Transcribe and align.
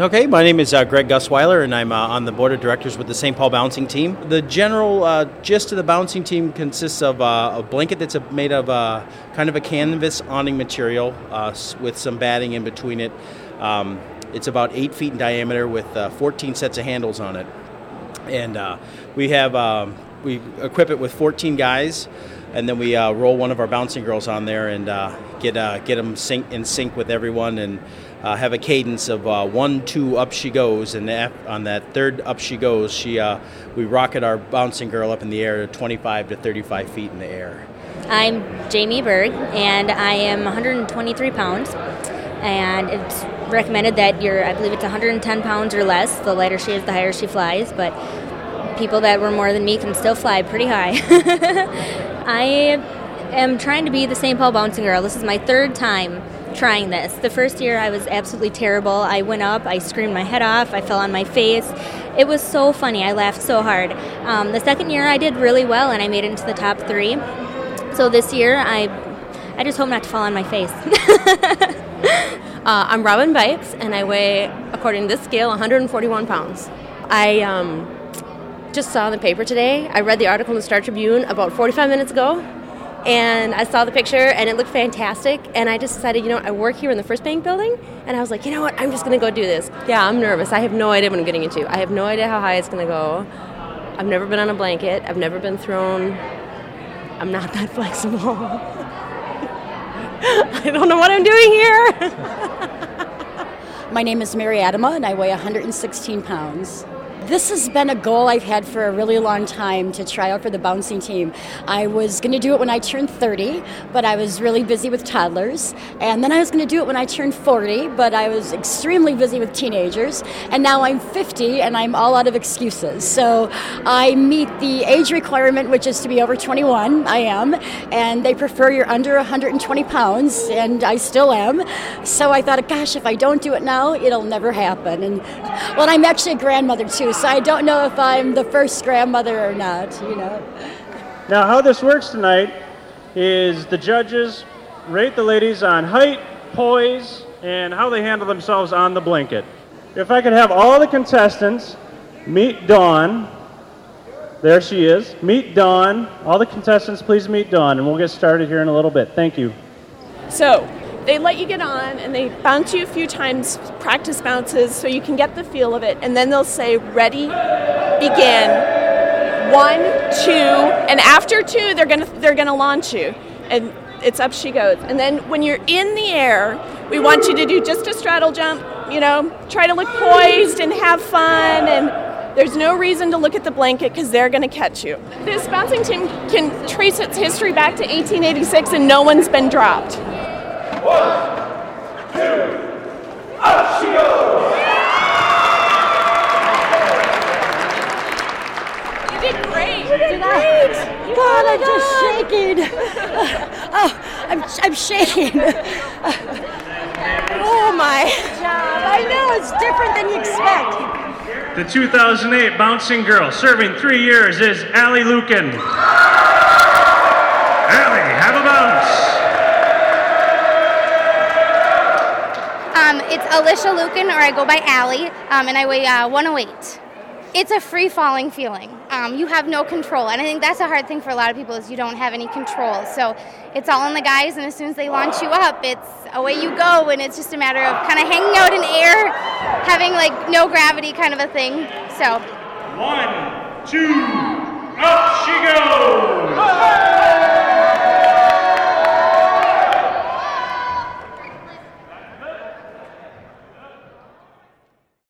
Okay, 0.00 0.26
my 0.26 0.42
name 0.42 0.60
is 0.60 0.72
uh, 0.72 0.82
Greg 0.84 1.08
Gusweiler, 1.08 1.62
and 1.62 1.74
I'm 1.74 1.92
uh, 1.92 1.94
on 1.94 2.24
the 2.24 2.32
board 2.32 2.52
of 2.52 2.60
directors 2.60 2.96
with 2.96 3.06
the 3.06 3.12
St. 3.12 3.36
Paul 3.36 3.50
bouncing 3.50 3.86
team. 3.86 4.16
The 4.30 4.40
general 4.40 5.04
uh, 5.04 5.26
gist 5.42 5.72
of 5.72 5.76
the 5.76 5.82
bouncing 5.82 6.24
team 6.24 6.54
consists 6.54 7.02
of 7.02 7.20
uh, 7.20 7.56
a 7.56 7.62
blanket 7.62 7.98
that's 7.98 8.14
a, 8.14 8.20
made 8.32 8.50
of 8.50 8.70
uh, 8.70 9.06
kind 9.34 9.50
of 9.50 9.56
a 9.56 9.60
canvas 9.60 10.22
awning 10.22 10.56
material 10.56 11.14
uh, 11.30 11.54
with 11.82 11.98
some 11.98 12.16
batting 12.16 12.54
in 12.54 12.64
between 12.64 12.98
it. 12.98 13.12
Um, 13.58 14.00
it's 14.32 14.46
about 14.46 14.70
eight 14.72 14.94
feet 14.94 15.12
in 15.12 15.18
diameter 15.18 15.68
with 15.68 15.84
14 16.14 16.54
sets 16.54 16.78
of 16.78 16.86
handles 16.86 17.20
on 17.20 17.36
it, 17.36 17.46
and 18.24 18.80
we 19.16 19.28
have 19.28 19.54
um, 19.54 19.94
we 20.22 20.40
equip 20.60 20.90
it 20.90 20.98
with 20.98 21.12
14 21.12 21.56
guys 21.56 22.08
and 22.52 22.68
then 22.68 22.78
we 22.78 22.96
uh, 22.96 23.12
roll 23.12 23.36
one 23.36 23.50
of 23.50 23.60
our 23.60 23.66
bouncing 23.66 24.04
girls 24.04 24.28
on 24.28 24.44
there 24.44 24.68
and 24.68 24.88
uh, 24.88 25.16
get 25.38 25.56
uh, 25.56 25.78
get 25.78 25.96
them 25.96 26.16
sync, 26.16 26.50
in 26.52 26.64
sync 26.64 26.96
with 26.96 27.10
everyone 27.10 27.58
and 27.58 27.78
uh, 28.22 28.36
have 28.36 28.52
a 28.52 28.58
cadence 28.58 29.08
of 29.08 29.26
uh, 29.26 29.46
one, 29.46 29.84
two, 29.86 30.18
up 30.18 30.32
she 30.32 30.50
goes, 30.50 30.94
and 30.94 31.08
on 31.46 31.64
that 31.64 31.94
third 31.94 32.20
up 32.22 32.38
she 32.38 32.56
goes, 32.56 32.92
she 32.92 33.18
uh, 33.18 33.38
we 33.76 33.84
rocket 33.84 34.22
our 34.22 34.36
bouncing 34.36 34.90
girl 34.90 35.10
up 35.10 35.22
in 35.22 35.30
the 35.30 35.42
air 35.42 35.66
to 35.66 35.72
25 35.72 36.28
to 36.28 36.36
35 36.36 36.90
feet 36.90 37.10
in 37.10 37.18
the 37.18 37.26
air. 37.26 37.66
I'm 38.08 38.42
Jamie 38.70 39.02
Berg, 39.02 39.30
and 39.30 39.90
I 39.90 40.14
am 40.14 40.44
123 40.44 41.30
pounds, 41.30 41.70
and 42.42 42.90
it's 42.90 43.24
recommended 43.50 43.96
that 43.96 44.20
you're, 44.20 44.44
I 44.44 44.52
believe 44.54 44.72
it's 44.72 44.82
110 44.82 45.42
pounds 45.42 45.74
or 45.74 45.84
less. 45.84 46.18
The 46.20 46.34
lighter 46.34 46.58
she 46.58 46.72
is, 46.72 46.84
the 46.84 46.92
higher 46.92 47.12
she 47.12 47.26
flies, 47.26 47.72
but 47.72 47.92
people 48.80 49.02
that 49.02 49.20
were 49.20 49.30
more 49.30 49.52
than 49.52 49.62
me 49.62 49.76
can 49.76 49.94
still 49.94 50.14
fly 50.14 50.40
pretty 50.40 50.64
high. 50.64 50.92
I 52.26 52.80
am 53.30 53.58
trying 53.58 53.84
to 53.84 53.90
be 53.90 54.06
the 54.06 54.14
St. 54.14 54.38
Paul 54.38 54.52
bouncing 54.52 54.84
girl. 54.84 55.02
This 55.02 55.16
is 55.16 55.22
my 55.22 55.36
third 55.36 55.74
time 55.74 56.22
trying 56.54 56.88
this. 56.88 57.12
The 57.16 57.28
first 57.28 57.60
year 57.60 57.78
I 57.78 57.90
was 57.90 58.06
absolutely 58.06 58.48
terrible. 58.48 58.90
I 58.90 59.20
went 59.20 59.42
up, 59.42 59.66
I 59.66 59.78
screamed 59.78 60.14
my 60.14 60.22
head 60.22 60.40
off, 60.40 60.72
I 60.72 60.80
fell 60.80 60.98
on 60.98 61.12
my 61.12 61.24
face. 61.24 61.70
It 62.16 62.26
was 62.26 62.42
so 62.42 62.72
funny. 62.72 63.04
I 63.04 63.12
laughed 63.12 63.42
so 63.42 63.60
hard. 63.60 63.92
Um, 64.24 64.52
the 64.52 64.60
second 64.60 64.88
year 64.88 65.06
I 65.06 65.18
did 65.18 65.36
really 65.36 65.66
well 65.66 65.90
and 65.90 66.02
I 66.02 66.08
made 66.08 66.24
it 66.24 66.30
into 66.30 66.46
the 66.46 66.54
top 66.54 66.78
three. 66.78 67.16
So 67.94 68.08
this 68.08 68.32
year 68.32 68.56
I, 68.56 68.88
I 69.58 69.62
just 69.62 69.76
hope 69.76 69.90
not 69.90 70.04
to 70.04 70.08
fall 70.08 70.22
on 70.22 70.32
my 70.32 70.42
face. 70.42 70.70
uh, 72.64 72.86
I'm 72.88 73.02
Robin 73.02 73.34
Bites 73.34 73.74
and 73.74 73.94
I 73.94 74.04
weigh, 74.04 74.46
according 74.72 75.02
to 75.02 75.16
this 75.16 75.22
scale, 75.22 75.50
141 75.50 76.26
pounds. 76.26 76.70
I 77.10 77.40
um, 77.40 77.99
just 78.72 78.92
saw 78.92 79.06
in 79.06 79.12
the 79.12 79.18
paper 79.18 79.44
today. 79.44 79.88
I 79.88 80.00
read 80.00 80.18
the 80.18 80.26
article 80.26 80.52
in 80.52 80.56
the 80.56 80.62
Star 80.62 80.80
Tribune 80.80 81.24
about 81.24 81.52
45 81.52 81.88
minutes 81.88 82.12
ago 82.12 82.40
and 83.06 83.54
I 83.54 83.64
saw 83.64 83.84
the 83.84 83.92
picture 83.92 84.16
and 84.16 84.48
it 84.48 84.56
looked 84.56 84.70
fantastic. 84.70 85.40
And 85.54 85.68
I 85.68 85.78
just 85.78 85.94
decided, 85.94 86.22
you 86.24 86.28
know, 86.28 86.38
I 86.38 86.50
work 86.50 86.76
here 86.76 86.90
in 86.90 86.96
the 86.96 87.02
First 87.02 87.24
Bank 87.24 87.42
building, 87.44 87.78
and 88.06 88.16
I 88.16 88.20
was 88.20 88.30
like, 88.30 88.44
you 88.44 88.52
know 88.52 88.60
what, 88.60 88.78
I'm 88.80 88.90
just 88.90 89.04
going 89.04 89.18
to 89.18 89.24
go 89.24 89.30
do 89.30 89.42
this. 89.42 89.70
Yeah, 89.88 90.06
I'm 90.06 90.20
nervous. 90.20 90.52
I 90.52 90.60
have 90.60 90.72
no 90.72 90.90
idea 90.90 91.10
what 91.10 91.18
I'm 91.18 91.24
getting 91.24 91.42
into. 91.44 91.66
I 91.70 91.78
have 91.78 91.90
no 91.90 92.04
idea 92.04 92.28
how 92.28 92.40
high 92.40 92.56
it's 92.56 92.68
going 92.68 92.86
to 92.86 92.92
go. 92.92 93.26
I've 93.98 94.06
never 94.06 94.26
been 94.26 94.38
on 94.38 94.48
a 94.50 94.54
blanket. 94.54 95.02
I've 95.06 95.16
never 95.16 95.38
been 95.38 95.58
thrown. 95.58 96.12
I'm 97.18 97.32
not 97.32 97.52
that 97.54 97.70
flexible. 97.70 98.18
I 100.22 100.70
don't 100.70 100.88
know 100.88 100.98
what 100.98 101.10
I'm 101.10 101.22
doing 101.22 101.50
here. 101.50 101.90
My 103.92 104.02
name 104.02 104.22
is 104.22 104.36
Mary 104.36 104.58
Adama, 104.58 104.94
and 104.94 105.06
I 105.06 105.14
weigh 105.14 105.30
116 105.30 106.22
pounds. 106.22 106.84
This 107.30 107.48
has 107.50 107.68
been 107.68 107.90
a 107.90 107.94
goal 107.94 108.26
I've 108.26 108.42
had 108.42 108.66
for 108.66 108.86
a 108.86 108.90
really 108.90 109.20
long 109.20 109.46
time 109.46 109.92
to 109.92 110.04
try 110.04 110.32
out 110.32 110.42
for 110.42 110.50
the 110.50 110.58
bouncing 110.58 110.98
team. 110.98 111.32
I 111.68 111.86
was 111.86 112.20
going 112.20 112.32
to 112.32 112.40
do 112.40 112.54
it 112.54 112.58
when 112.58 112.68
I 112.68 112.80
turned 112.80 113.08
30, 113.08 113.62
but 113.92 114.04
I 114.04 114.16
was 114.16 114.40
really 114.40 114.64
busy 114.64 114.90
with 114.90 115.04
toddlers. 115.04 115.72
And 116.00 116.24
then 116.24 116.32
I 116.32 116.40
was 116.40 116.50
going 116.50 116.58
to 116.58 116.68
do 116.68 116.80
it 116.80 116.88
when 116.88 116.96
I 116.96 117.04
turned 117.04 117.32
40, 117.32 117.86
but 117.90 118.14
I 118.14 118.28
was 118.28 118.52
extremely 118.52 119.14
busy 119.14 119.38
with 119.38 119.52
teenagers. 119.52 120.24
And 120.50 120.60
now 120.60 120.82
I'm 120.82 120.98
50 120.98 121.62
and 121.62 121.76
I'm 121.76 121.94
all 121.94 122.16
out 122.16 122.26
of 122.26 122.34
excuses. 122.34 123.08
So 123.08 123.48
I 123.52 124.16
meet 124.16 124.48
the 124.58 124.82
age 124.82 125.12
requirement, 125.12 125.70
which 125.70 125.86
is 125.86 126.00
to 126.00 126.08
be 126.08 126.20
over 126.22 126.34
21. 126.34 127.06
I 127.06 127.18
am. 127.18 127.54
And 127.92 128.24
they 128.24 128.34
prefer 128.34 128.72
you're 128.72 128.90
under 128.90 129.14
120 129.14 129.84
pounds, 129.84 130.48
and 130.50 130.82
I 130.82 130.96
still 130.96 131.32
am. 131.32 131.62
So 132.04 132.32
I 132.32 132.42
thought, 132.42 132.68
gosh, 132.68 132.96
if 132.96 133.06
I 133.06 133.14
don't 133.14 133.40
do 133.40 133.54
it 133.54 133.62
now, 133.62 133.94
it'll 133.94 134.24
never 134.24 134.50
happen. 134.50 135.04
And 135.04 135.18
well, 135.76 135.88
I'm 135.88 136.04
actually 136.04 136.32
a 136.32 136.38
grandmother 136.38 136.88
too, 136.88 137.12
so 137.20 137.28
I 137.28 137.38
don't 137.38 137.66
know 137.66 137.84
if 137.84 137.98
I'm 137.98 138.34
the 138.34 138.44
first 138.44 138.82
grandmother 138.82 139.44
or 139.44 139.52
not, 139.52 139.92
you 140.00 140.16
know. 140.16 140.42
Now, 141.28 141.46
how 141.46 141.60
this 141.60 141.82
works 141.82 142.08
tonight 142.08 142.50
is 143.14 143.66
the 143.66 143.76
judges 143.76 144.44
rate 144.88 145.16
the 145.16 145.22
ladies 145.22 145.62
on 145.62 145.84
height, 145.84 146.20
poise, 146.54 147.26
and 147.42 147.74
how 147.74 147.90
they 147.90 148.00
handle 148.00 148.26
themselves 148.26 148.72
on 148.72 148.94
the 148.94 149.02
blanket. 149.02 149.44
If 149.96 150.10
I 150.10 150.22
could 150.22 150.32
have 150.32 150.50
all 150.50 150.80
the 150.80 150.86
contestants 150.86 151.76
meet 152.26 152.66
Dawn. 152.66 153.30
There 154.40 154.62
she 154.62 154.86
is. 154.86 155.14
Meet 155.22 155.54
Dawn. 155.54 156.06
All 156.24 156.38
the 156.38 156.46
contestants, 156.46 157.02
please 157.02 157.28
meet 157.28 157.50
Dawn, 157.50 157.76
and 157.76 157.86
we'll 157.86 157.98
get 157.98 158.08
started 158.08 158.48
here 158.48 158.62
in 158.62 158.68
a 158.68 158.74
little 158.74 158.90
bit. 158.90 159.10
Thank 159.14 159.36
you. 159.36 159.52
So, 160.30 160.66
they 161.06 161.18
let 161.18 161.38
you 161.38 161.46
get 161.46 161.60
on 161.60 161.98
and 161.98 162.14
they 162.14 162.28
bounce 162.42 162.74
you 162.74 162.82
a 162.82 162.86
few 162.86 163.06
times, 163.06 163.58
practice 163.80 164.20
bounces, 164.20 164.74
so 164.74 164.86
you 164.86 165.00
can 165.00 165.16
get 165.16 165.34
the 165.34 165.44
feel 165.44 165.74
of 165.74 165.82
it, 165.82 165.96
and 166.02 166.16
then 166.16 166.30
they'll 166.30 166.44
say, 166.44 166.76
Ready, 166.76 167.26
begin. 168.00 168.78
One, 169.52 169.80
two, 170.24 170.30
and 170.30 171.00
after 171.00 171.42
two, 171.42 171.74
they're 171.74 171.86
gonna 171.86 172.06
they're 172.20 172.36
gonna 172.36 172.54
launch 172.54 172.92
you, 172.92 173.14
and 173.48 173.72
it's 174.02 174.20
up 174.20 174.32
she 174.32 174.52
goes. 174.52 174.78
And 174.82 174.98
then 174.98 175.28
when 175.28 175.42
you're 175.42 175.62
in 175.66 175.94
the 175.96 176.06
air, 176.12 176.56
we 176.90 177.00
want 177.00 177.26
you 177.26 177.34
to 177.34 177.46
do 177.46 177.60
just 177.64 177.86
a 177.88 177.94
straddle 177.94 178.30
jump. 178.30 178.62
You 178.92 179.00
know, 179.00 179.36
try 179.48 179.66
to 179.66 179.74
look 179.74 179.88
poised 179.88 180.60
and 180.60 180.72
have 180.72 181.00
fun 181.00 181.68
and. 181.68 182.10
There's 182.30 182.56
no 182.56 182.76
reason 182.78 183.10
to 183.10 183.16
look 183.16 183.34
at 183.34 183.42
the 183.42 183.50
blanket 183.50 183.92
because 183.92 184.12
they're 184.12 184.28
going 184.28 184.48
to 184.48 184.48
catch 184.48 184.84
you. 184.84 184.96
This 185.24 185.48
bouncing 185.48 185.82
team 185.82 186.06
can 186.28 186.66
trace 186.68 187.00
its 187.00 187.16
history 187.16 187.52
back 187.52 187.74
to 187.74 187.82
1886 187.82 188.72
and 188.72 188.86
no 188.86 189.02
one's 189.02 189.28
been 189.28 189.48
dropped. 189.48 189.98
God, 201.14 201.44
I'm 201.46 201.60
just 201.60 201.88
shaking. 202.00 202.58
oh, 203.72 203.90
I'm, 204.28 204.42
I'm 204.62 204.74
shaking. 204.74 205.40
oh 207.42 207.72
my. 207.76 208.12
I 208.42 209.02
know, 209.08 209.32
it's 209.36 209.52
different 209.60 209.94
than 209.94 210.08
you 210.08 210.18
expect. 210.18 211.56
The 211.56 211.64
2008 211.64 212.56
Bouncing 212.56 213.04
Girl 213.04 213.30
serving 213.30 213.74
three 213.74 214.02
years 214.02 214.40
is 214.40 214.64
Allie 214.72 215.04
Lukin. 215.04 215.50
Allie, 215.50 215.60
have 218.20 218.34
a 218.36 218.44
bounce. 218.44 219.09
It's 223.10 223.24
Alicia 223.34 223.72
Lucan, 223.72 224.06
or 224.06 224.18
I 224.18 224.30
go 224.30 224.44
by 224.46 224.62
Allie, 224.64 225.08
um, 225.30 225.48
and 225.48 225.58
I 225.58 225.66
weigh 225.66 225.84
uh, 225.84 226.08
108. 226.08 226.80
It's 227.34 227.50
a 227.50 227.60
free 227.60 227.88
falling 227.88 228.30
feeling. 228.30 228.70
Um, 228.90 229.16
you 229.16 229.26
have 229.26 229.48
no 229.48 229.64
control, 229.64 230.08
and 230.08 230.20
I 230.20 230.24
think 230.24 230.40
that's 230.40 230.60
a 230.60 230.66
hard 230.66 230.86
thing 230.86 231.00
for 231.00 231.10
a 231.10 231.14
lot 231.16 231.30
of 231.30 231.36
people 231.36 231.54
is 231.54 231.70
you 231.70 231.76
don't 231.76 231.96
have 231.96 232.12
any 232.12 232.28
control. 232.28 232.84
So 232.86 233.16
it's 233.54 233.68
all 233.68 233.86
in 233.88 233.94
the 233.94 234.00
guys, 234.00 234.36
and 234.36 234.46
as 234.46 234.54
soon 234.54 234.68
as 234.68 234.76
they 234.76 234.88
launch 234.88 235.20
you 235.22 235.28
up, 235.28 235.60
it's 235.64 235.88
away 236.12 236.34
you 236.34 236.50
go, 236.56 236.90
and 236.90 237.00
it's 237.00 237.16
just 237.16 237.32
a 237.32 237.36
matter 237.36 237.60
of 237.60 237.86
kind 237.88 237.98
of 238.00 238.06
hanging 238.06 238.36
out 238.36 238.52
in 238.52 238.62
air, 238.62 239.12
having 239.64 239.92
like 239.92 240.30
no 240.30 240.48
gravity 240.48 240.92
kind 240.92 241.12
of 241.12 241.18
a 241.20 241.26
thing. 241.32 241.66
So 241.98 242.18
one, 242.78 243.10
two, 243.66 243.90
up 244.78 245.26
she 245.26 245.32
goes. 245.46 247.19